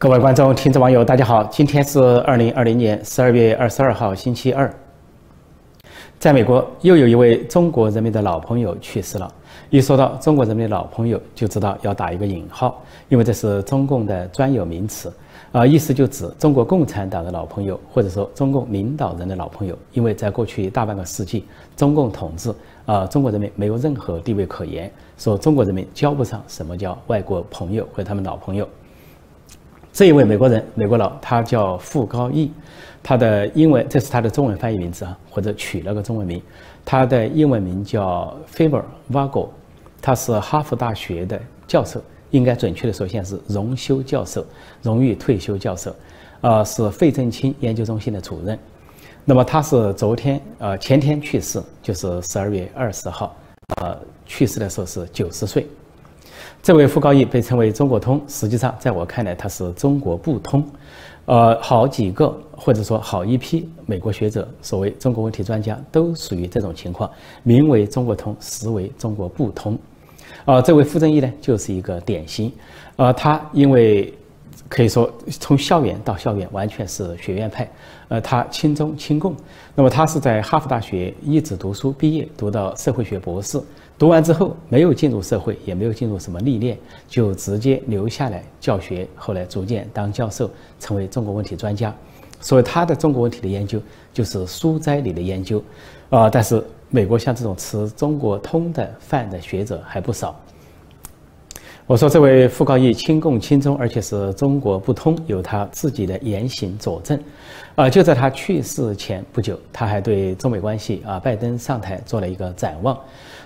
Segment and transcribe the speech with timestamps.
[0.00, 1.42] 各位观众、听众、网友，大家好！
[1.50, 4.72] 今天是二零二零年十二月二十二号，星期二。
[6.20, 9.28] 在美国，又有一位中国人民的老朋友去世了。
[9.70, 15.12] 一说到中国人民的老朋友，就知道要打一个引号，因为这是中共的专有名词，
[15.50, 19.76] 啊，意思就指中国共产党的老朋友，或者说中共领导人的老朋友。
[19.94, 21.44] 因为在过去大半个世纪，
[21.76, 22.54] 中共统治，
[22.86, 28.68] 啊，中国人民没有任何地位可言，说中国人民交不上什么叫外国朋友或者他们老朋友。
[29.98, 32.52] 这一位美国人，美国佬，他叫傅高义，
[33.02, 36.40] 他的英文这是他的中文翻译名字啊，或者取了个中文名，
[36.84, 39.48] 他的英文名叫 Faber Vago，
[40.00, 44.46] 他是哈佛大学的教授，应该准确的说，现在是荣休教授，
[44.82, 45.92] 荣誉退休教授，
[46.42, 48.56] 呃，是费正清研究中心的主任。
[49.24, 53.34] 那么他是昨天呃前天去世，就是十二月二十号，
[53.82, 55.66] 呃去世的时候是九十岁。
[56.62, 60.64] 这位傅高义被称为中国通，实际上在我看来他是中国不通。
[61.24, 67.10] 呃，好几个或者说好一批美国学者，所谓中国问题专家，都属于这种情况，
[67.42, 69.78] 名为中国通，实为中国不通。
[70.44, 72.50] 啊，这位傅正义呢，就是一个典型。
[72.96, 74.12] 呃，他因为
[74.70, 77.70] 可以说从校园到校园完全是学院派，
[78.08, 79.36] 呃，他亲中亲共。
[79.74, 83.60] 那么他是在哈佛大学一直读书毕业，读到社会学博士。
[83.98, 89.08] 读完之后没有进入社会，也没有进入什么历练，就直接留下来教学。
[89.16, 91.92] 后来逐渐当教授，成为中国问题专家。
[92.40, 93.82] 所以他的中国问题的研究
[94.12, 95.60] 就是书斋里的研究，
[96.10, 96.30] 啊！
[96.30, 100.38] 但是美国像这种吃中国通的饭的学者还不少。
[101.84, 107.18] 我说这位傅高义亲共亲中，而且是中国不通，有他自己的言行佐证。
[107.74, 112.96] 啊，就在他去世前不久，他还对中美关系啊，拜登上台做了一个展望。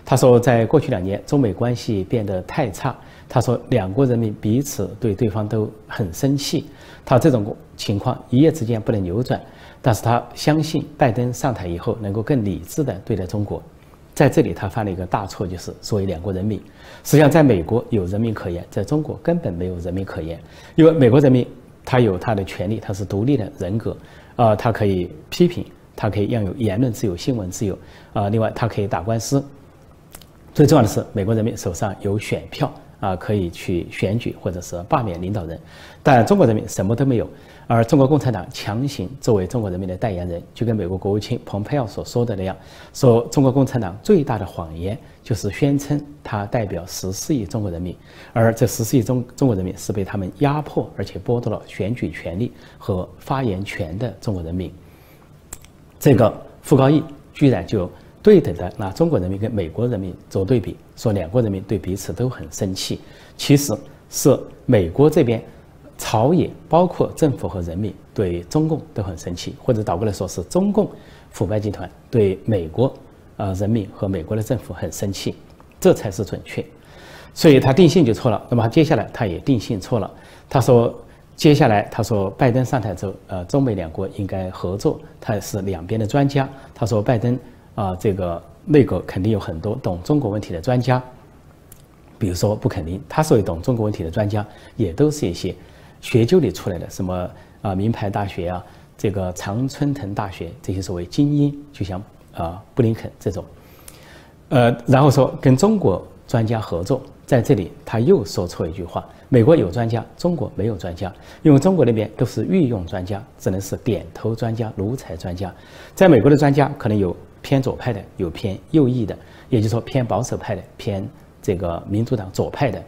[0.04, 2.94] 他说，在过去两年，中美关系变得太差。
[3.28, 6.66] 他说，两国人民彼此对对方都很生气。
[7.04, 9.40] 他这种情况一夜之间不能扭转，
[9.80, 13.62] 但是他相信拜登上台以后能够更理智地对待中国。
[14.12, 16.58] 在这里，他犯了一个大错，就是作为两国人民。
[17.02, 20.38] 实际上，在美国有人民可言，在中国根本没有人民可言，
[20.74, 21.46] 因为美国人民
[21.84, 23.96] 他有他的权利，他是独立的人格，
[24.36, 25.64] 啊，他可以批评，
[25.96, 27.78] 他可以拥有言论自由、新闻自由，
[28.12, 29.42] 啊，另外他可以打官司。
[30.54, 32.70] 最重要的是，美国人民手上有选票
[33.00, 35.58] 啊，可以去选举或者是罢免领导人。
[36.02, 37.26] 但中国人民什么都没有，
[37.66, 42.54] 而中国共产党强行作为中国人民的代言人，就跟美国国务卿蓬佩奥所说的那样，
[42.92, 47.96] 说中国共产党最大的谎言就是宣称他代表十四亿中国人民，
[48.34, 54.70] 而这十四亿中中国人民是被他们压迫而且剥夺了选举权利和发言权的中国人民。
[55.98, 56.30] 这个
[56.60, 57.02] 傅高义
[57.32, 57.90] 居然就。
[58.22, 63.00] 对等的拿中国人民跟美国人民做对比，说两国人民对彼此都很生气，
[63.36, 63.76] 其实
[64.08, 65.42] 是美国这边
[65.98, 70.88] 朝野包括政府和人民对中共都很生气，或者倒过来说是中共
[71.30, 72.94] 腐败集团对美国
[73.38, 75.34] 呃人民和美国的政府很生气，
[75.80, 76.64] 这才是准确。
[77.34, 78.40] 所以他定性就错了。
[78.48, 80.08] 那么接下来他也定性错了。
[80.48, 80.94] 他说
[81.34, 85.00] 接下来他说拜登上台之后，呃，中美两国应该合作。
[85.20, 86.48] 他是两边的专家。
[86.72, 87.36] 他说拜登。
[87.74, 91.02] 啊，这个内阁肯定有很多懂中国问题的专家，
[92.18, 94.46] 比如说不肯定，他所谓懂中国问题的专家，
[94.76, 95.54] 也都是一些
[96.00, 97.30] 学究里出来的，什么
[97.62, 98.64] 啊名牌大学啊，
[98.98, 102.02] 这个常春藤大学这些所谓精英，就像
[102.34, 103.42] 啊布林肯这种，
[104.50, 111.10] 呃，然后说跟中国专家合作，在这里他又说错一句话：美国有专家，中国没有专家，
[111.42, 115.52] 因为中国那边都是御用专家，只能是点头专家、奴才专家，
[115.94, 117.16] 在美国的专家可能有。
[117.42, 119.14] 偏左派的有偏右翼的，
[119.50, 121.06] 也就是说偏保守派的，偏
[121.42, 122.82] 这个民主党左派的，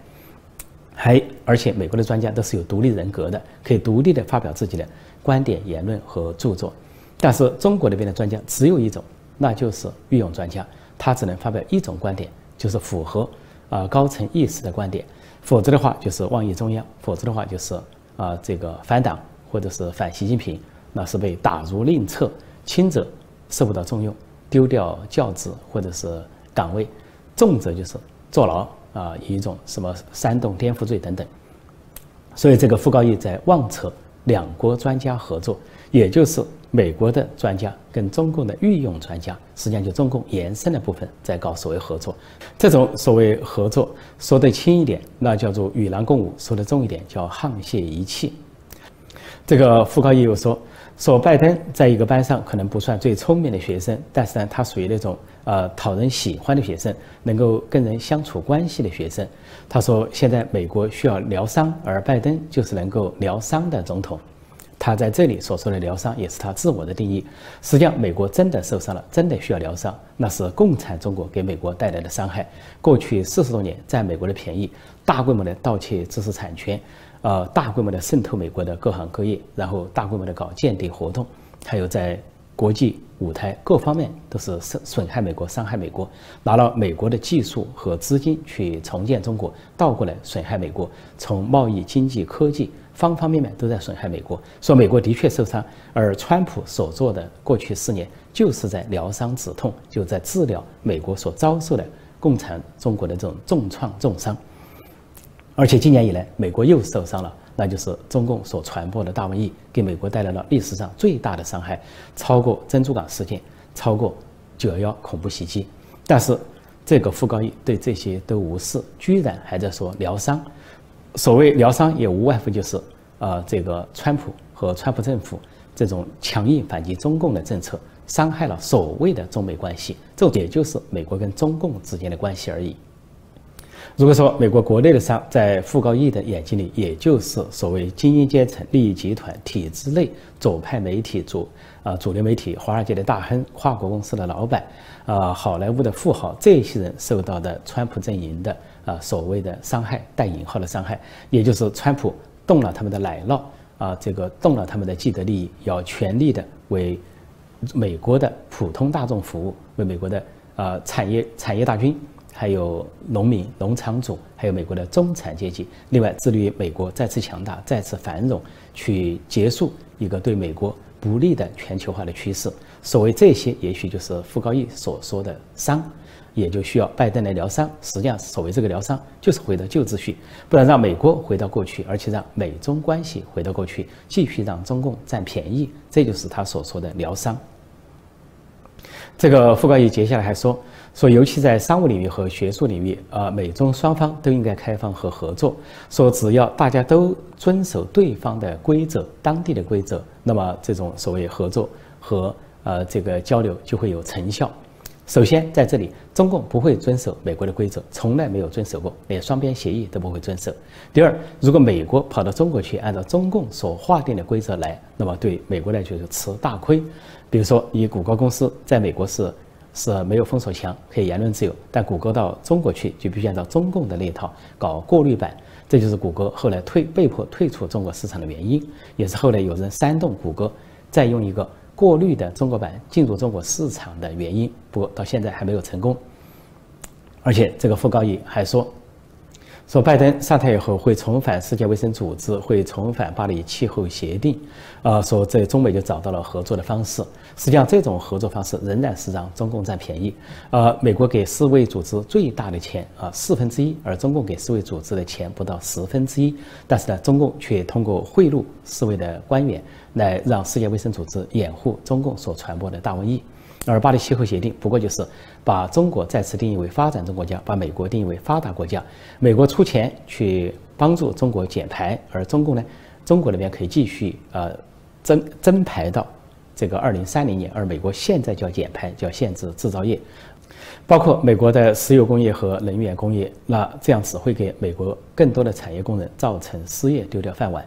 [0.95, 4.89] 还而且美国的专家都是有独立人格的，可以独立的发表自己的
[5.23, 6.73] 观点、言论和著作。
[7.19, 9.03] 但是中国那边的专家只有一种，
[9.37, 10.65] 那就是御用专家，
[10.97, 13.29] 他只能发表一种观点，就是符合
[13.71, 15.05] 啊高层意识的观点，
[15.43, 17.75] 否则的话就是妄议中央，否则的话就是
[18.17, 19.19] 啊这个反党
[19.51, 20.61] 或者是反习近平，
[20.93, 22.31] 那是被打入另册，
[22.65, 23.07] 轻者
[23.49, 24.15] 受不到重用。
[24.55, 26.23] 丢掉教职或者是
[26.55, 26.87] 岗位，
[27.35, 27.97] 重则就是
[28.31, 31.27] 坐牢啊，以一种什么煽动颠覆罪等等。
[32.37, 33.93] 所以这个傅高义在妄测
[34.27, 35.59] 两国专家合作，
[35.91, 36.41] 也就是
[36.71, 42.15] 美国的专家跟中共的御用专家，实际上就中共延伸的部分在搞所谓合作。
[42.57, 48.33] 这种所谓合作说得轻一点，那叫做与狼共舞；说得重一点，叫沆瀣一气。
[49.45, 50.57] 这个傅高义又说，
[50.97, 59.27] 说拜登在一个班上可能不算最聪明的学生，但是呢，他属于那种呃讨人喜欢的学生，能够跟人相处关系的学生。
[59.69, 64.19] 他说，现在美国需要疗伤，而拜登就是能够疗伤的总统。
[64.77, 67.25] 他在这里所说的疗伤，也是他自我的定义。
[67.63, 72.47] 实际上，美国真的受伤了，真的需要疗伤，那是共产中国给美国带来的伤害。
[72.81, 74.71] 过去四十多年，占美国的便宜，
[75.05, 76.79] 大规模的盗窃知识产权。
[77.25, 81.27] 呃，大规模的渗透美国的各行各业，然后大规模的搞间谍活动，
[81.65, 82.21] 还有在
[82.55, 86.07] 国际舞台各方面都是损损害美国、伤害美国，
[86.43, 94.39] 拿了美国的技术和资金去重建中国，倒过来损害美国，从贸易、经济、科技方方面面都在损害美国。
[94.61, 101.87] 说美国的确受伤，而川普所做的过去四年就是在疗伤止痛，就在治疗美国所遭受的
[102.21, 104.37] 共产中国的这种重创重伤。
[105.57, 111.81] 而且今年以来，美国又受伤了，那就是中共所传播的大瘟疫，给美国带来了历史上最大的伤害，
[112.17, 113.41] 超过珍珠港事件，
[113.73, 114.17] 超过
[114.59, 115.69] 九幺幺恐怖袭击。
[116.07, 116.37] 但是，
[116.85, 120.45] 这个傅高义对这些都无视，居然还在说疗伤。
[121.15, 122.81] 所谓疗伤，也无外乎就是，
[123.21, 125.39] 呃，这个川普和川普政府
[125.77, 127.79] 这种强硬反击中共的政策，
[128.09, 132.75] 伤害了所谓的中美关系，这也就是美国跟中共之间的关系而已。
[133.97, 140.11] 如果说美国国内的伤，在傅高义的眼睛里，也就是所谓精英阶层、利益集团、体制内
[140.41, 141.49] 左派媒体主
[141.85, 144.67] 啊主流媒体、华尔街的大亨、跨国公司的老板
[145.07, 151.01] 啊、好莱坞的富豪这些人受到的川普阵营的啊所谓的伤害（带引号的伤害），
[151.31, 152.13] 也就是川普
[152.45, 153.41] 动了他们的奶酪
[153.79, 156.99] 啊，这个动了他们的既得利益，要全力的为
[157.73, 160.21] 美国的普通大众服务，为美国的
[160.57, 161.97] 啊产业产业大军。
[162.37, 165.67] 还有农民、农场主，还有美国的中产阶级。
[165.91, 168.43] 另外，致力于美国再次强大、再次繁荣，
[168.75, 172.53] 去结束一个对美国不利的全球化的趋势。
[172.83, 175.83] 所谓这些，也许就是傅高义所说的伤，
[176.35, 177.71] 也就需要拜登来疗伤。
[177.81, 180.17] 实际上，所谓这个疗伤，就是回到旧秩序，
[180.49, 185.71] 不能让美国回到过去，而且让美中关系回到过去，继续让中共占便宜。
[185.89, 187.39] 这就是他所说的疗伤。
[189.17, 190.59] 这个傅高义接下来还说。
[190.95, 195.57] 说，尤其在商务领域和学术领域，呃，美中双方都应该开放和合作。
[195.91, 201.69] 说，只要大家都遵守对方的规则、当地的规则，那么这种所谓合作
[201.99, 202.33] 和
[202.63, 204.49] 呃这个交流就会有成效。
[205.07, 210.51] 首先，在这里，中共不会遵守美国的规则，从来没有遵守过，连双边协议都不会遵守。
[210.93, 216.81] 第二，如果美国跑到中国去，按照中共所划定的规则来，那么对美国来说就吃大亏。
[217.35, 219.35] 比如说，以谷歌公司在美国是。
[219.77, 221.53] 是没有封锁墙，可以言论自由。
[221.69, 225.37] 但谷歌到中国去，就必须按照中共的那一套搞过滤版。
[225.69, 228.65] 这就是谷歌后来退被迫退出中国市场的原因，
[228.95, 230.49] 也是后来有人煽动谷歌
[230.93, 234.49] 再用一个过滤的中国版进入中国市场的原因。
[234.71, 235.97] 不过到现在还没有成功。
[237.25, 238.73] 而且这个傅高义还说。
[239.67, 244.39] 说拜登上台以后会重返世界卫生组织，会重返巴黎气候协定，
[244.83, 247.03] 啊，说这中美就找到了合作的方式。
[247.35, 250.15] 实际上，这种合作方式仍然是让中共占便宜。
[250.51, 256.35] 呃，美国给世卫组织最大的钱啊，四分之一，而中共给世卫组织的钱不到十分之一。
[256.69, 259.61] 但是呢，中共却通过贿赂世卫的官员，
[259.95, 263.23] 来让世界卫生组织掩护中共所传播的大瘟疫。
[263.67, 265.07] 二八的气候协定不过就是
[265.43, 268.83] 把中国再次定义为发展中国家，把美国定义为发达国家。
[269.19, 272.65] 美国出钱去帮助中国减排，而中共呢，
[273.05, 274.55] 中国那边可以继续呃
[275.03, 276.07] 增增排到
[276.55, 279.99] 这个二零三零年，而美国现在就要减排，就要限制制造业。
[280.87, 287.65] 包括美国的石油工业和能源工业，那这样只会给美国更多的产业工人造成失业，丢掉饭碗。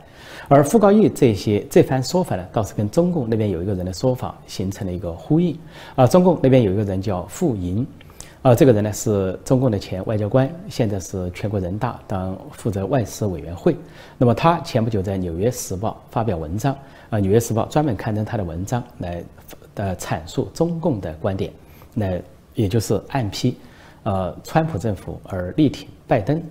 [0.47, 5.57] 而傅高义这些这番说法呢，倒是跟中共那边有一个人的说法形成了一个呼应。
[5.95, 7.85] 啊，中共那边有一个人叫傅莹，
[8.43, 13.75] 啊，这个人呢是中共的前外交官，现在是全国人大当负责外事委员会。
[14.19, 16.71] 那么他前不久在《纽约时报》发表文章，
[17.09, 19.23] 啊，《纽约时报》专门刊登他的文章来
[19.73, 21.51] 呃阐述中共的观点，
[21.95, 22.21] 来。
[22.57, 23.55] 也就是暗批，
[24.01, 26.41] 呃，川普政府而力挺拜登。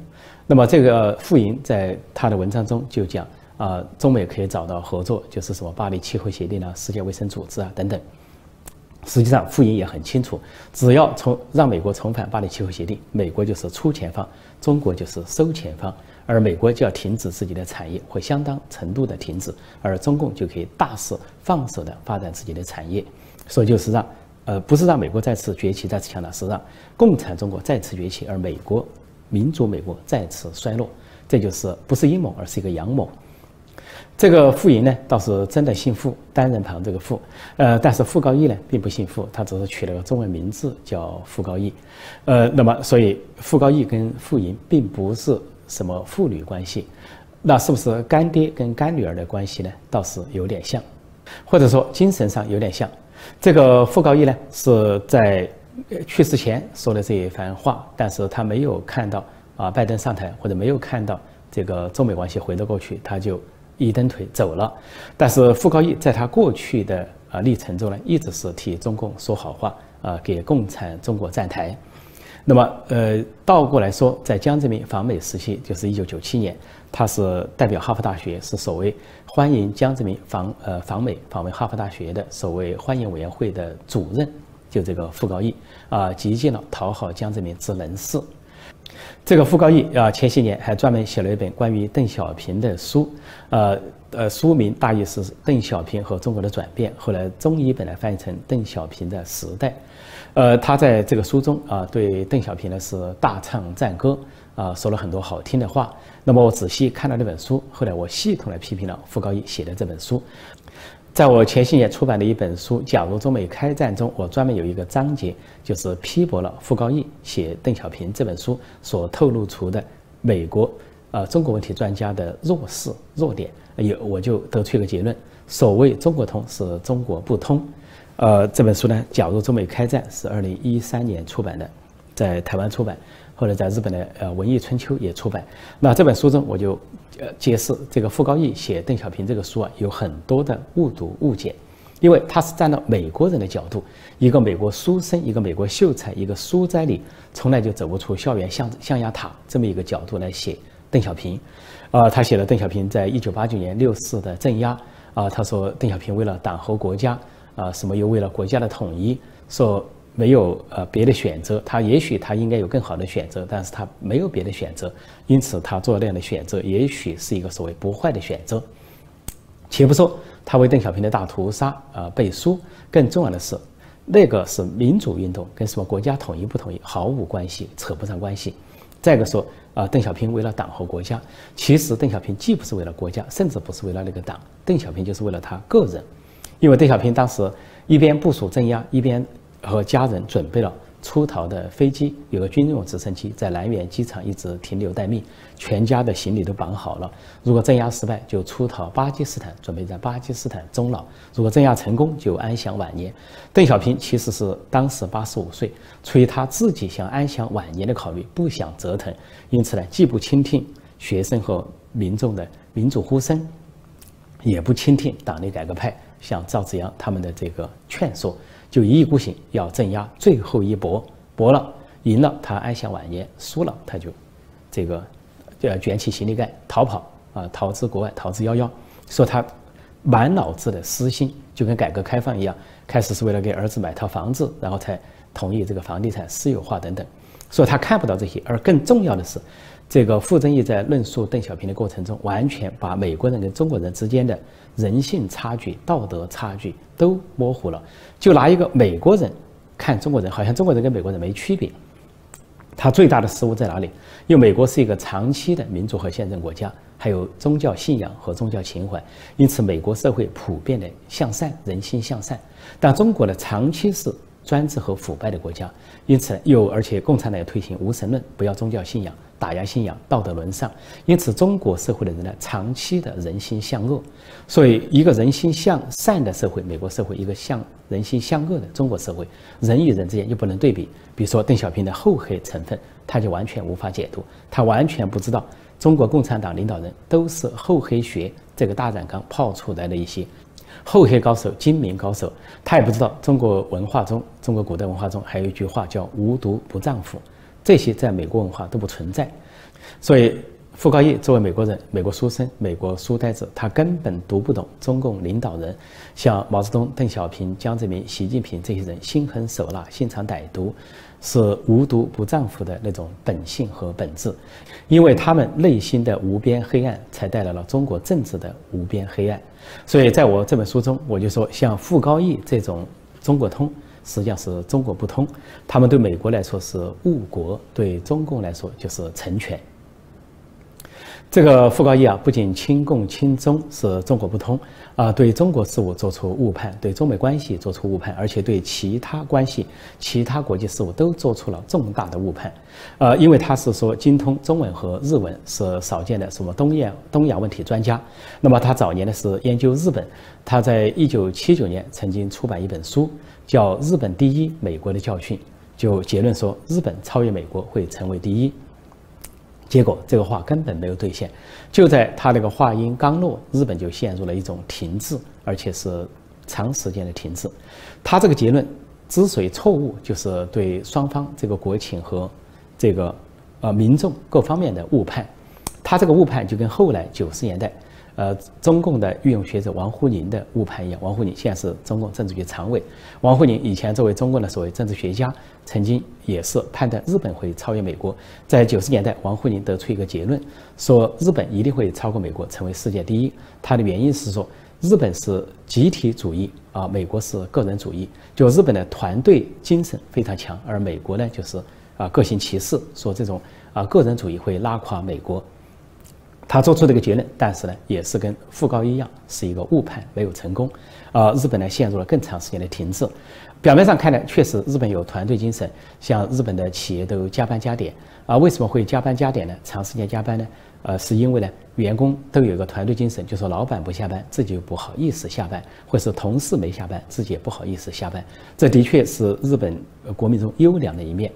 [0.47, 8.01] 那么这个傅莹在他的文章中就讲，啊，中美可以找到合作，就是什么巴黎气候协定啊、世界卫生组织啊等等。
[9.05, 10.41] 实际上，傅莹也很清楚，
[10.73, 14.29] 只要从让美国重返巴黎气候协定，美国就是出钱方，
[14.61, 15.93] 中国就是收钱方，
[16.25, 23.05] 而美国就要停止自己的产业，会相当程度的停止，而中共就可以大肆放手的发展自己的产业。
[23.49, 24.07] 所以就是让。
[24.47, 26.59] 呃，不是让美国再次崛起、再次强大，是让
[26.97, 28.87] 共产中国再次崛起，而美国、
[29.29, 30.89] 民主美国再次衰落。
[31.29, 33.11] 这就是不是阴谋，而是一个阳谋。
[34.17, 37.21] 这个傅莹呢，倒是真的姓傅，单人旁这个傅，
[37.57, 41.73] 呃，但是傅高义呢，并不姓傅，他只是取了个中文名字叫傅高义，
[42.25, 45.39] 呃，那么所以傅高义跟傅莹并不是
[45.69, 46.87] 什么父女关系，
[47.43, 49.71] 那是不是干爹跟干女儿的关系呢？
[49.91, 50.83] 倒是有点像，
[51.45, 52.89] 或者说精神上有点像。
[53.41, 55.49] 这个傅高义呢，是在
[56.07, 59.25] 去世前说的这一番话，但是他没有看到
[59.57, 63.41] 啊，拜登上台或者没有看到这个中美关系回到过去，他就。
[63.79, 64.73] 一蹬腿走了，
[65.19, 71.77] 但是傅高义在他过去的啊历程中呢，一直是替中共说好话啊，给共产中国站台。
[72.49, 76.57] 那么呃，倒过来说，在江泽民访美时期，就是一九九七年，
[76.93, 78.95] 他是代表哈佛大学，是所谓
[79.27, 84.33] 欢迎江泽民访呃访美访问哈佛大学的所谓欢迎委员会的主任，
[84.71, 85.53] 就这个傅高义
[85.89, 88.21] 啊，极尽了讨好江泽民之能事。
[89.25, 93.13] 这个傅高义啊，前些年还专门写了一本关于邓小平的书，
[93.51, 93.77] 呃
[94.13, 99.71] 呃，书名大意是《邓小平和中国的转变》，后来中译本来翻译成《邓小平的时代》。
[100.37, 104.19] 呃，他在这个书中啊，对邓小平呢是大唱赞歌
[104.55, 105.91] 啊，说了很多好听的话。
[106.25, 110.23] 那么我仔细看了那本书，后来我系统来批评了傅高义写的这本书。
[111.15, 119.83] 在我前些年出版的一本书《假如中美开战》中，我专门有一个章节，就是批驳了傅高义写邓小平这本书所透露出的
[120.21, 120.71] 美国，
[121.13, 123.51] 呃，中国问题专家的弱势弱点。
[123.77, 125.17] 有我就得出一个结论：
[125.47, 127.67] 所谓中国通是中国不通。
[128.17, 131.71] 呃，这本书呢，《假如中美开战》是二零一三年出版的，
[132.15, 132.97] 在台湾出版。
[133.35, 135.45] 后来在日本的呃《文艺春秋》也出版。
[135.79, 136.79] 那这本书中，我就
[137.21, 141.55] 呃揭示这个傅高义写邓小平这个书啊，有很多的误读误解，
[142.01, 143.85] 因为他是站到美国人的角度，
[144.19, 147.03] 一个美国书生，一个美国秀才，一个书斋里
[147.35, 150.57] 从来就走不出校园象象牙塔这么一个角度来写
[150.91, 151.39] 邓小平。
[151.91, 154.75] 啊，他写了邓小平在一九八九年六四的镇压。
[155.13, 157.19] 啊，他说邓小平为了党和国家，
[157.57, 159.85] 啊，什么又为了国家的统一，说。
[160.19, 164.91] 没有呃别的选择，他也许他应该有更好的选择，但是他没有别的选择，
[165.27, 168.63] 因此他做那样的选择，也许是一个所谓不坏的选择。
[169.69, 172.59] 且不说他为邓小平的大屠杀啊背书，
[172.91, 173.59] 更重要的是，
[174.07, 178.55] 那个是民主运动，跟什么国家统一不统一毫无关系，扯不上关系。
[179.03, 181.21] 再一个说啊，邓小平为了党和国家，
[181.55, 186.03] 其实邓小平既不是为了国家，甚至不是为了那个党，邓小平就是为了他个人，
[186.61, 187.51] 因为邓小平当时
[187.87, 189.25] 一边部署镇压，一边。
[189.63, 190.73] 和家人准备了
[191.03, 195.21] 出逃的飞机，有个军用直升机在南苑机场一直停留待命，
[195.57, 197.11] 全家的行李都绑好了。
[197.43, 201.01] 如果镇压失败，就出逃巴基斯坦，准备在巴基斯坦终老；
[201.35, 203.13] 如果镇压成功，就安享晚年。
[203.53, 205.73] 邓小平其实是当时八十五岁，
[206.05, 209.13] 出于他自己想安享晚年的考虑，不想折腾，
[209.51, 210.65] 因此呢，既不倾听
[210.97, 213.45] 学生和民众的民主呼声，
[214.45, 218.37] 也不倾听党内改革派像赵紫阳他们的这个劝说。
[218.69, 221.03] 就一意孤行要镇压，最后一搏，
[221.35, 224.11] 搏了赢了，他安享晚年；输了，他就
[224.71, 225.03] 这个
[225.59, 228.69] 就要卷起行李盖逃跑啊，逃之国外，逃之夭夭。
[229.09, 229.43] 说他
[230.03, 232.55] 满脑子的私心，就跟改革开放一样，
[232.87, 235.01] 开始是为了给儿子买套房子，然后才
[235.33, 237.07] 同意这个房地产私有化等等。
[237.51, 239.41] 所以他看不到这些，而更重要的是，
[239.89, 244.39] 这个傅正义在论述邓小平的过程中，完全把美国人跟中国人之间的
[244.75, 247.83] 人性差距、道德差距都模糊了。
[248.19, 249.31] 就拿一个美国人
[249.79, 251.71] 看中国人，好像中国人跟美国人没区别。
[252.79, 253.91] 他最大的失误在哪里？
[254.27, 259.03] 因为美国是一个长期的民主和宪政国家，还有宗教信仰和宗教情怀，
[259.39, 262.39] 因此美国社会普遍的向善，人心向善。
[262.79, 264.15] 但中国呢，长期是
[264.47, 265.71] 专制和腐败的国家，
[266.07, 269.13] 因此又而且共产党要推行无神论，不要宗教信仰。
[269.39, 270.71] 打压信仰，道德沦丧，
[271.05, 274.03] 因此中国社会的人呢，长期的人心向恶。
[274.49, 279.29] 所以，一个人心向善的社会，美国社会；一个向人心向恶的中国社会，
[279.61, 280.89] 人与人之间又不能对比。
[281.15, 285.45] 比如说，邓小平的厚黑成分，他就完全无法解读，他完全不知道
[285.79, 290.27] 中国共产党领导人都是厚黑学这个大染缸泡出来的一些
[290.87, 292.33] 厚黑高手、精明高手。
[292.65, 297.21] 他也不知道中国文化中，中国古代文化中还有一句话叫“无毒不丈夫”。
[297.65, 299.29] 这些在美国文化都不存在，
[300.01, 300.39] 所以
[300.77, 305.75] 傅高义作为美国人、美国书生、美国书呆子，他根本读不懂中共领导人，
[306.15, 310.75] 像毛泽东、邓小平、江泽民、习近平这些人心狠手辣、心肠歹毒，
[311.23, 314.31] 是无毒不丈夫的那种本性和本质，
[314.87, 319.41] 因为他们内心的无边黑暗，才带来了中国政治的无边黑暗。
[319.87, 322.87] 所以在我这本书中，我就说，像傅高义这种
[323.23, 323.73] 中国通。
[324.05, 325.27] 实际上是中国不通，
[325.67, 329.59] 他们对美国来说是误国，对中共来说就是成全。
[331.37, 334.59] 这个傅高义啊，不仅亲共亲中是中国不通
[334.95, 339.67] 啊，对中国事务做出误判，对中美关系做出误判，而且对其他关系、
[339.99, 342.51] 其他国际事务都做出了重大的误判。
[342.97, 348.01] 呃，因为他是说精通中文和日文，是少见的什么东亚东亚问题专家。
[348.41, 350.03] 那么他早年呢是研究日本，
[350.43, 353.11] 他在一九七九年曾经出版一本书，
[353.47, 355.37] 叫《日本第一：美国的教训》，
[355.77, 358.51] 就结论说日本超越美国会成为第一。
[359.69, 361.31] 结果这个话根本没有兑现，
[361.73, 366.07] 就在他那个话音刚落，日本就陷入了一种停滞，而且是
[366.47, 367.51] 长时间的停滞。
[368.05, 368.67] 他这个结论
[369.09, 372.31] 之所以错误，就是对双方这个国情和
[372.79, 373.15] 这个
[373.61, 375.27] 呃民众各方面的误判。
[375.83, 377.73] 他这个误判就跟后来九十年代。
[378.17, 382.83] 呃，中共的御用学者王沪宁的误判一样，王沪宁现在是中共政治局常委。
[383.21, 385.31] 王沪宁以前作为中共的所谓政治学家，
[385.67, 388.17] 曾经也是判断日本会超越美国。
[388.49, 390.41] 在九十年代，王沪宁得出一个结论，
[390.79, 393.31] 说日本一定会超过美国，成为世界第一。
[393.61, 394.49] 他的原因是说，
[394.81, 398.09] 日本是集体主义啊，美国是个人主义。
[398.35, 401.63] 就日本的团队精神非常强，而美国呢，就是
[401.99, 403.39] 啊各行其事，说这种
[403.75, 405.45] 啊个人主义会拉垮美国。
[406.49, 410.71] 他做出这个结论，但是呢，也是跟傅高一样，是一个误判，没有成功。
[411.11, 413.09] 啊，日本呢陷入了更长时间的停滞。
[413.61, 415.69] 表面上看呢，确实日本有团队精神，
[416.01, 417.93] 像日本的企业都加班加点。
[418.27, 419.55] 啊，为什么会加班加点呢？
[419.65, 420.47] 长时间加班呢？
[420.83, 428.25] 呃，是因为呢，员工都有一个团队精神，就说老板不下班，自己又不好意思下班，或是同事没下班，自己也不好意思下班。
[428.57, 429.77] 这的确是日本
[430.15, 431.33] 国民中优良的一面，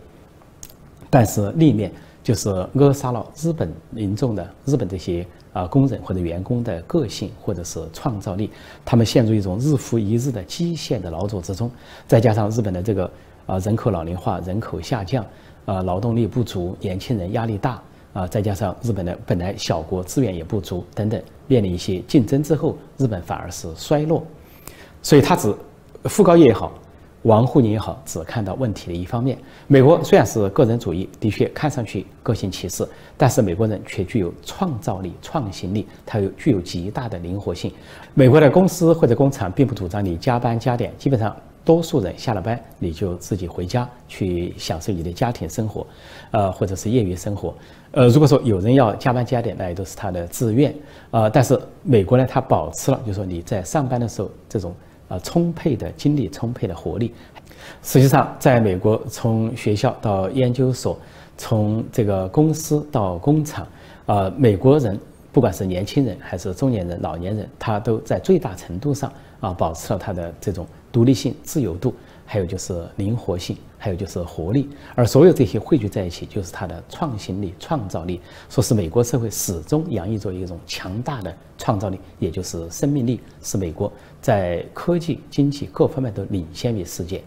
[1.09, 1.91] 但是另一面。
[2.31, 8.49] 就是扼杀了日本民众的日本这些啊工人或者员工的个性或者是创造力，
[8.85, 11.69] 他们陷入一种日复一日的机械的劳作之中，
[12.07, 13.11] 再加上日本的这个
[13.47, 15.27] 啊人口老龄化、人口下降、
[15.65, 17.83] 啊劳动力不足、年轻人压力大
[18.13, 24.25] 啊，再加上日本的本来小国资源也不足等等，面临一些竞争之后，日本反而是衰落，
[25.03, 25.53] 所以他只
[26.05, 26.73] 富高业也好。
[27.23, 29.37] 王沪宁也好，只看到问题的一方面。
[29.67, 37.71] 美国虽然是个人主义，的确看上去个性歧视，但是美国人却具有创造力、创新力，它有具有极大的灵活性。
[38.15, 45.87] 美国的公司或者工厂并不主张你加班加点，基本上多数人下了班你就自己回家去享受你的家庭生活，
[46.31, 47.55] 呃，或者是业余生活。
[47.91, 50.75] 呃，如果说有人要加班加点，那也都是他的自愿。
[51.11, 54.75] 呃，但是美国呢，它保持了，就是说你在上班的时候这种。
[55.11, 57.13] 啊，充沛的精力，充沛的活力。
[57.83, 60.99] 实际上，在美国，从学校到研究所，
[61.37, 63.69] 从这个公司到工厂，
[64.07, 64.99] 啊，美国人
[65.31, 71.93] 不管是年轻人还是中年人、老年人，他都在最大程度上啊，保持了他的这种独立性、自由度。
[72.33, 78.21] 还有就是灵活性，还有就是活力，而所有这些汇聚在一起，就是它的创新力、创造力。
[78.51, 83.91] 说是美国社会始终洋溢着一种强大的创造力，也就是生命力，使美国
[84.21, 87.25] 在科技、经济各方面都领先于世界。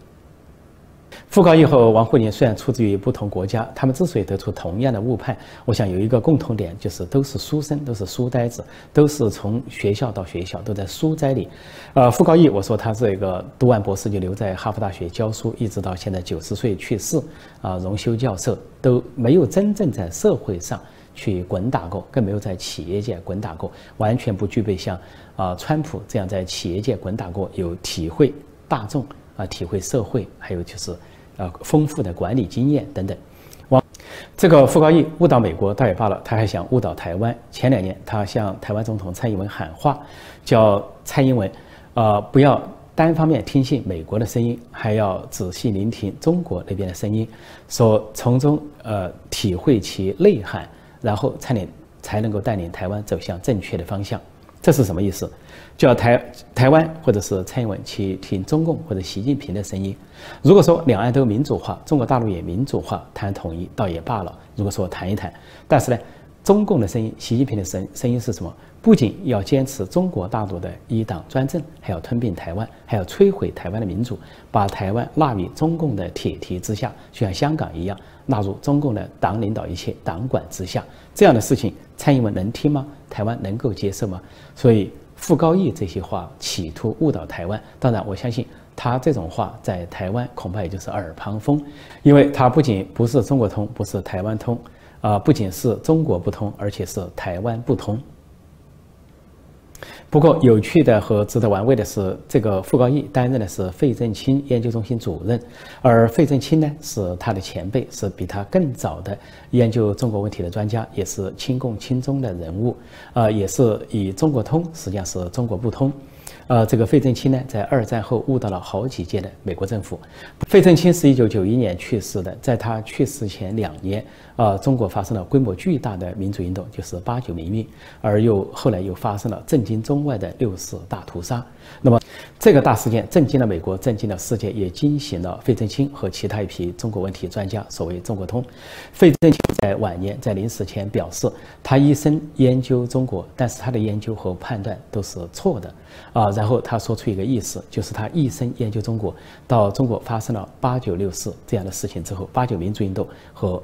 [1.30, 11.48] 傅高义和王沪宁虽然出自于不同国家，他们之所以得出同样的误判，我想有一个共同点，就是都是书生，都是书呆子，都是从学校到学校都在书斋里。
[11.94, 17.22] 呃，傅高义，我说他这个读完博士就留在哈佛大学教书，一直到现在九十岁去世，
[17.62, 20.80] 啊，荣休教授都没有真正在社会上
[21.16, 25.00] 去滚打过，更没有在企业界滚打过，完全不具备像
[25.36, 28.34] 啊川普这样在企业界滚打过，有体会
[28.68, 29.06] 大众。
[29.36, 30.96] 啊，体会社会，还有就是，
[31.38, 33.18] 呃，丰富的管理经验等等。
[33.70, 33.84] 往
[34.38, 37.36] 这个傅高义误导美国倒也罢了，他还想误导台湾。
[37.52, 40.00] 前两年，他向台湾总统蔡英文喊话，
[40.46, 41.52] 叫蔡英文，
[41.94, 42.62] 啊，不要
[42.94, 47.28] 单方面听信美国的声音，还要仔细聆听中国那边的声音，
[47.68, 50.70] 说从中呃体会其内涵，
[51.02, 51.68] 然后才能
[52.04, 54.22] 才能够带领台湾走向正确的方向。
[54.64, 55.30] 这是什么意思？
[55.78, 59.94] 叫台台湾或者是蔡英文去听中共或者习近平的声音。
[60.42, 64.34] 如果说两岸都民主化，中国大陆也民主化，谈统一倒也罢了。
[64.56, 65.34] 如果说谈一谈，
[65.68, 65.98] 但是呢，
[66.44, 68.54] 中共的声音，习近平的声声音是什么？
[68.82, 74.20] 不仅要坚持中国大陆的一党专政，还要吞并台湾，还要摧毁台湾的民主，
[74.52, 80.84] 把台湾纳入中共的铁蹄之下，就像香港一样，纳入中共的党领导一切、党管之下。
[81.16, 82.86] 这样的事情，蔡英文能听吗？
[83.10, 84.22] 台湾能够接受吗？
[84.54, 91.64] 所以傅高义这些话企图误导台湾，当然我相信他这种话在台湾恐怕也就是耳旁风，
[92.02, 94.60] 因为他不仅不是中国通，不是台湾通，
[95.04, 98.00] 啊，不仅是中国不通，而且是台湾不通。
[100.10, 105.38] 不过，有趣的和值得玩味的是，这个傅高义担任的是费正清研究中心主任，
[105.82, 109.18] 而费正清呢是他的前辈，是比他更早的
[109.52, 112.78] 研究中国问题的专家，也是亲共亲中的人物，
[113.14, 115.92] 呃，也是以中国通，实际上是中国不通。
[116.48, 119.98] 呃，这个费正清呢，在二战后误导了好几届的美国政府。
[120.42, 124.06] 费正清是一九九一年去世的，在他去世前两年，
[124.36, 127.68] 啊，中国发生了规模巨大的民主运动，就是八九民运，
[128.02, 131.46] 而又后来又发生了震惊中外的六四大屠杀。
[131.82, 132.00] 那么，
[132.40, 137.66] 这个大事件震惊了美国，震惊了世界，也惊醒了费正清和其他一批中国问题专家。
[137.70, 138.44] 所谓中国通，
[138.92, 145.74] 费正清在晚年在临死前表示，他一生研究中国，但是他的研究和判断都是错的。
[146.12, 149.16] 啊，然后他说出一个意思，就是他一生研究中国，
[149.48, 153.62] 到中国发生了八九六四这样的事情之后，八九民主运动和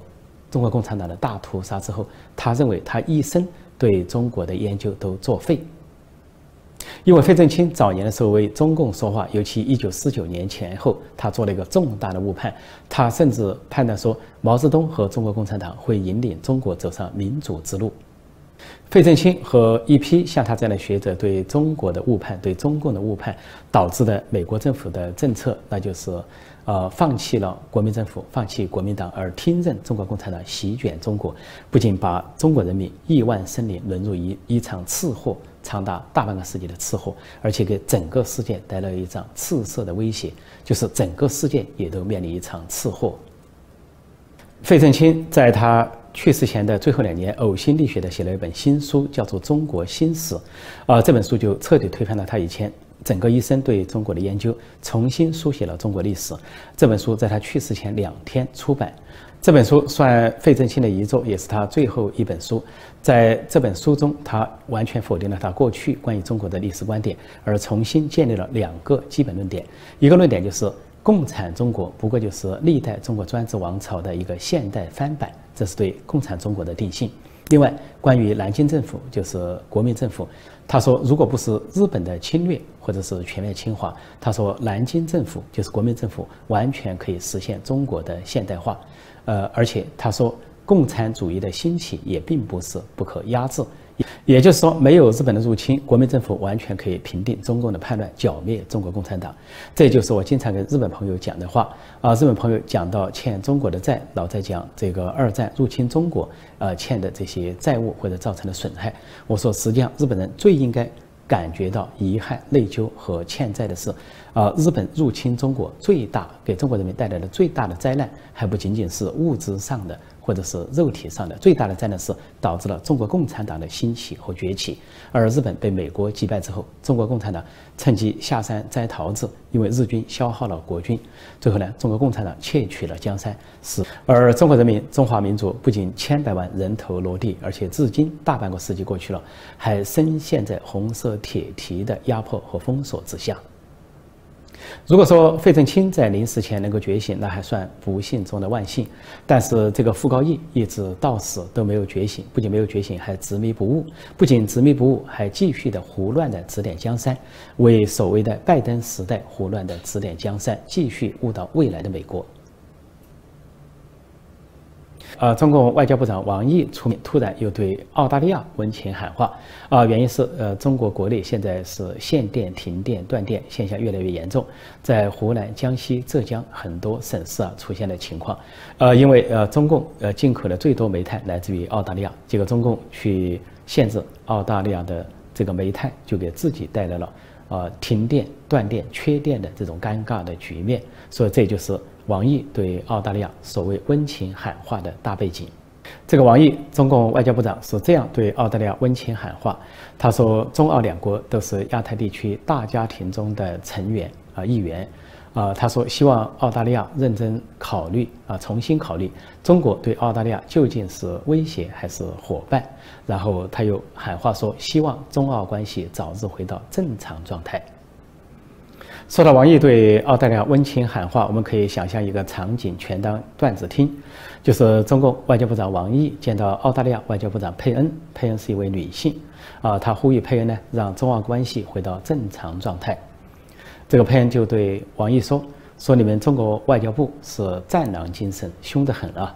[0.51, 5.61] 中国共产党的大屠杀之后，他认为他一生对中国的研究都作废。
[7.03, 12.53] 因为费正清早年的时候为中共说话，尤其一九四九年前后，他做了一个重大的误判，
[12.87, 17.91] 他甚至判断说毛泽东和中国共产党会引领中国走上民主之路。
[18.89, 23.37] 费正清和一批像他这样的学者对中国的误判、对中共的误判，
[23.71, 26.11] 导致的美国政府的政策，那就是，
[26.65, 31.35] 呃，放弃了国民政府，放弃国民党，而听任中国共产党席卷中国，
[31.69, 43.13] 不仅把中国人民亿万生灵沦入一一场次祸，长达大半个世纪的次祸，而且给整个世界带来一场赤色的威胁，就是整个世界也都面临一场次祸。
[44.63, 45.87] 费正清在他。
[46.21, 50.35] 去世前的最后两年，呕心沥血地写了一本新书，叫做《中国新史》，
[50.85, 52.69] 啊，这本书就彻底推翻了他以前
[53.05, 56.35] 整个一生对中国的研究，重新书写了中国历史。
[56.75, 58.93] 这本书在他去世前两天出版。
[59.41, 62.61] 这本书算费正清的遗作，也是他最后一本书。
[63.01, 69.65] 在这本书中，他完全否定了他过去关于中国的历史观点，而重新建立了两个基本论点。
[69.99, 70.69] 一个论点就是。
[71.01, 77.11] 共产中国不过就是历代中国专制王朝的一个现代翻版，这是对共产中国的定性。
[77.49, 80.25] 另外，关于南京政府，就是国民政府，
[80.65, 88.79] 他说，如果不是日本的侵略或者是全面侵华，他说南京政府就是国民政府，完全可以实现中国的现代化。
[89.25, 90.33] 呃，而且他说，
[90.65, 93.61] 共产主义的兴起也并不是不可压制。
[94.25, 99.33] 也就是说，没有日本的入侵，国民政府完全可以平定中共的叛乱，剿灭中国共产党。
[99.73, 102.13] 这就是我经常跟日本朋友讲的话啊。
[102.13, 108.93] 日本朋友讲到欠中国的债，老在讲这个二战入侵中国，呃，欠的这些债务或者造成的损害。
[109.25, 110.87] 我说，实际上日本人最应该
[111.27, 113.93] 感觉到遗憾、内疚和欠债的是，
[114.33, 119.99] 啊，日本入侵中国最大给中国人民带来的最大的灾难，还不仅仅是物质上的。
[120.21, 124.77] 或者是肉体上的最大的灾难是导致了中国共产党的兴起和崛起，
[125.11, 127.43] 而日本被美国击败之后，中国共产党
[127.79, 130.99] 趁机下山摘桃子，因为日军消耗了国军，
[131.41, 139.19] 最后呢，中国共产党窃取了江山，是而中国人民中华民族不仅千百万人头落地，而且至今大半个世纪过去了，
[139.57, 143.35] 还深陷在红色铁蹄的压迫和封锁之下。
[144.87, 148.87] 如果说费正清在临死前能够觉醒，那还算不幸中的万幸。
[149.25, 153.85] 但是这个傅高义一直到死都没有觉醒，不仅没有觉醒，还执迷不悟。
[154.17, 157.17] 不仅执迷不悟，还继续的胡乱的指点江山，
[157.57, 162.25] 为所谓的拜登时代胡乱的指点江山，继续误导未来的美国。
[165.19, 169.37] 呃，中共外交部长王毅出面，突然又对澳大利亚温情喊话。
[169.67, 174.45] 啊，原因是呃，中国国内现在是限电、停电、断电现象越来越严重，
[174.81, 178.39] 在湖南、江西、浙江很多省市啊出现了情况。
[178.77, 187.13] 呃，因为呃，中共呃进口的最多煤炭来自于澳大利亚，结果中共去限制澳大利亚的这个煤炭，就给自己带来了
[187.49, 190.81] 啊停电、断电、缺电的这种尴尬的局面。
[191.09, 191.77] 所以这就是。
[192.09, 195.47] 王毅对澳大利亚所谓温情喊话的大背景，
[196.07, 199.57] 这个王毅，中共外交部长是这样对澳大利亚温情喊话。
[199.95, 204.89] 他说，中澳两国都是亚太地区大家庭中的成员啊一员
[205.35, 205.53] 啊。
[205.53, 209.11] 他说，希望澳大利亚认真考虑啊，重新考虑
[209.43, 212.67] 中国对澳大利亚究竟是威胁还是伙伴。
[213.05, 217.63] 然后他又喊话说，希望中澳关系早日回到正常状态。
[219.09, 223.91] 说到王毅对澳大利亚温情喊话，我们可以想象一个场景，全当段子听，
[224.43, 229.19] 就是中共外交部长王毅见到澳大利亚外交部长佩恩，佩恩是一位女性，
[229.63, 232.95] 啊，他呼吁佩恩呢，让中澳关系回到正常状态。
[233.87, 235.43] 这个佩恩就对王毅说
[235.79, 239.35] ：“说你们中国外交部是战狼精神，凶得很啊。”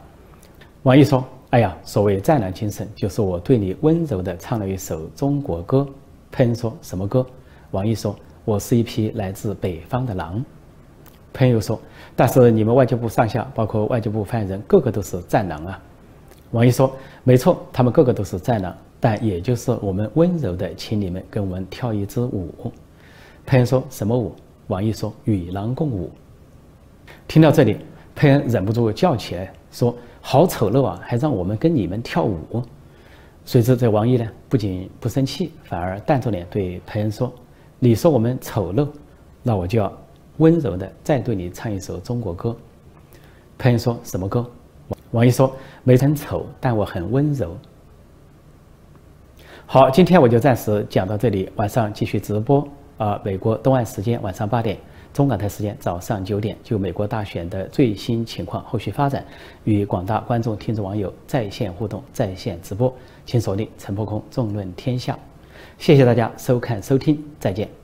[0.84, 5.84] 王毅说：“哎呀，所谓战狼精神，就是我对你温柔地唱了一首中国歌。”
[6.32, 7.26] 佩恩说：“什么歌？”
[7.72, 10.44] 王毅说：“我是一匹来自北方的狼。”
[11.34, 11.80] 佩恩又说
[12.16, 15.82] ：“但是你们外交部上下，包括外交部发言人，个个都是战狼啊。”
[16.52, 22.72] 王毅说：“没错，他们个个都是战狼，但也就是我们温柔的请你们跟我们跳一支舞。”
[23.46, 24.36] 佩恩说：“什么舞？”
[24.68, 26.12] 王毅说：“与狼共舞。”
[27.28, 27.78] 听到这里，
[28.14, 32.64] 佩恩忍不住叫起来说：“好丑陋啊，还让我们跟你们跳舞！”
[33.44, 37.34] 谁知这王毅呢，不仅不生气，反而淡着脸对佩恩说
[37.84, 38.88] ：“你说我们丑陋，
[39.42, 39.92] 那我就要
[40.38, 42.56] 温柔的再对你唱一首中国歌。”
[43.60, 44.50] 朋友说什么歌？
[45.12, 47.58] 王毅说：“没很丑，但我很温柔。”
[49.68, 52.66] 好，今天我就暂时讲到这里，晚上继续直播。
[52.98, 54.78] 啊，美国东岸时间晚上八点，
[55.12, 59.26] 中港台时间早上九点，就美国大选的最新情况、后续发展，
[59.66, 62.94] 与广大观众、听众、网友在线互动、在线直播，
[63.26, 65.20] 请锁定陈破空纵论天下。
[65.84, 67.83] 谢谢大家收看收听，再见。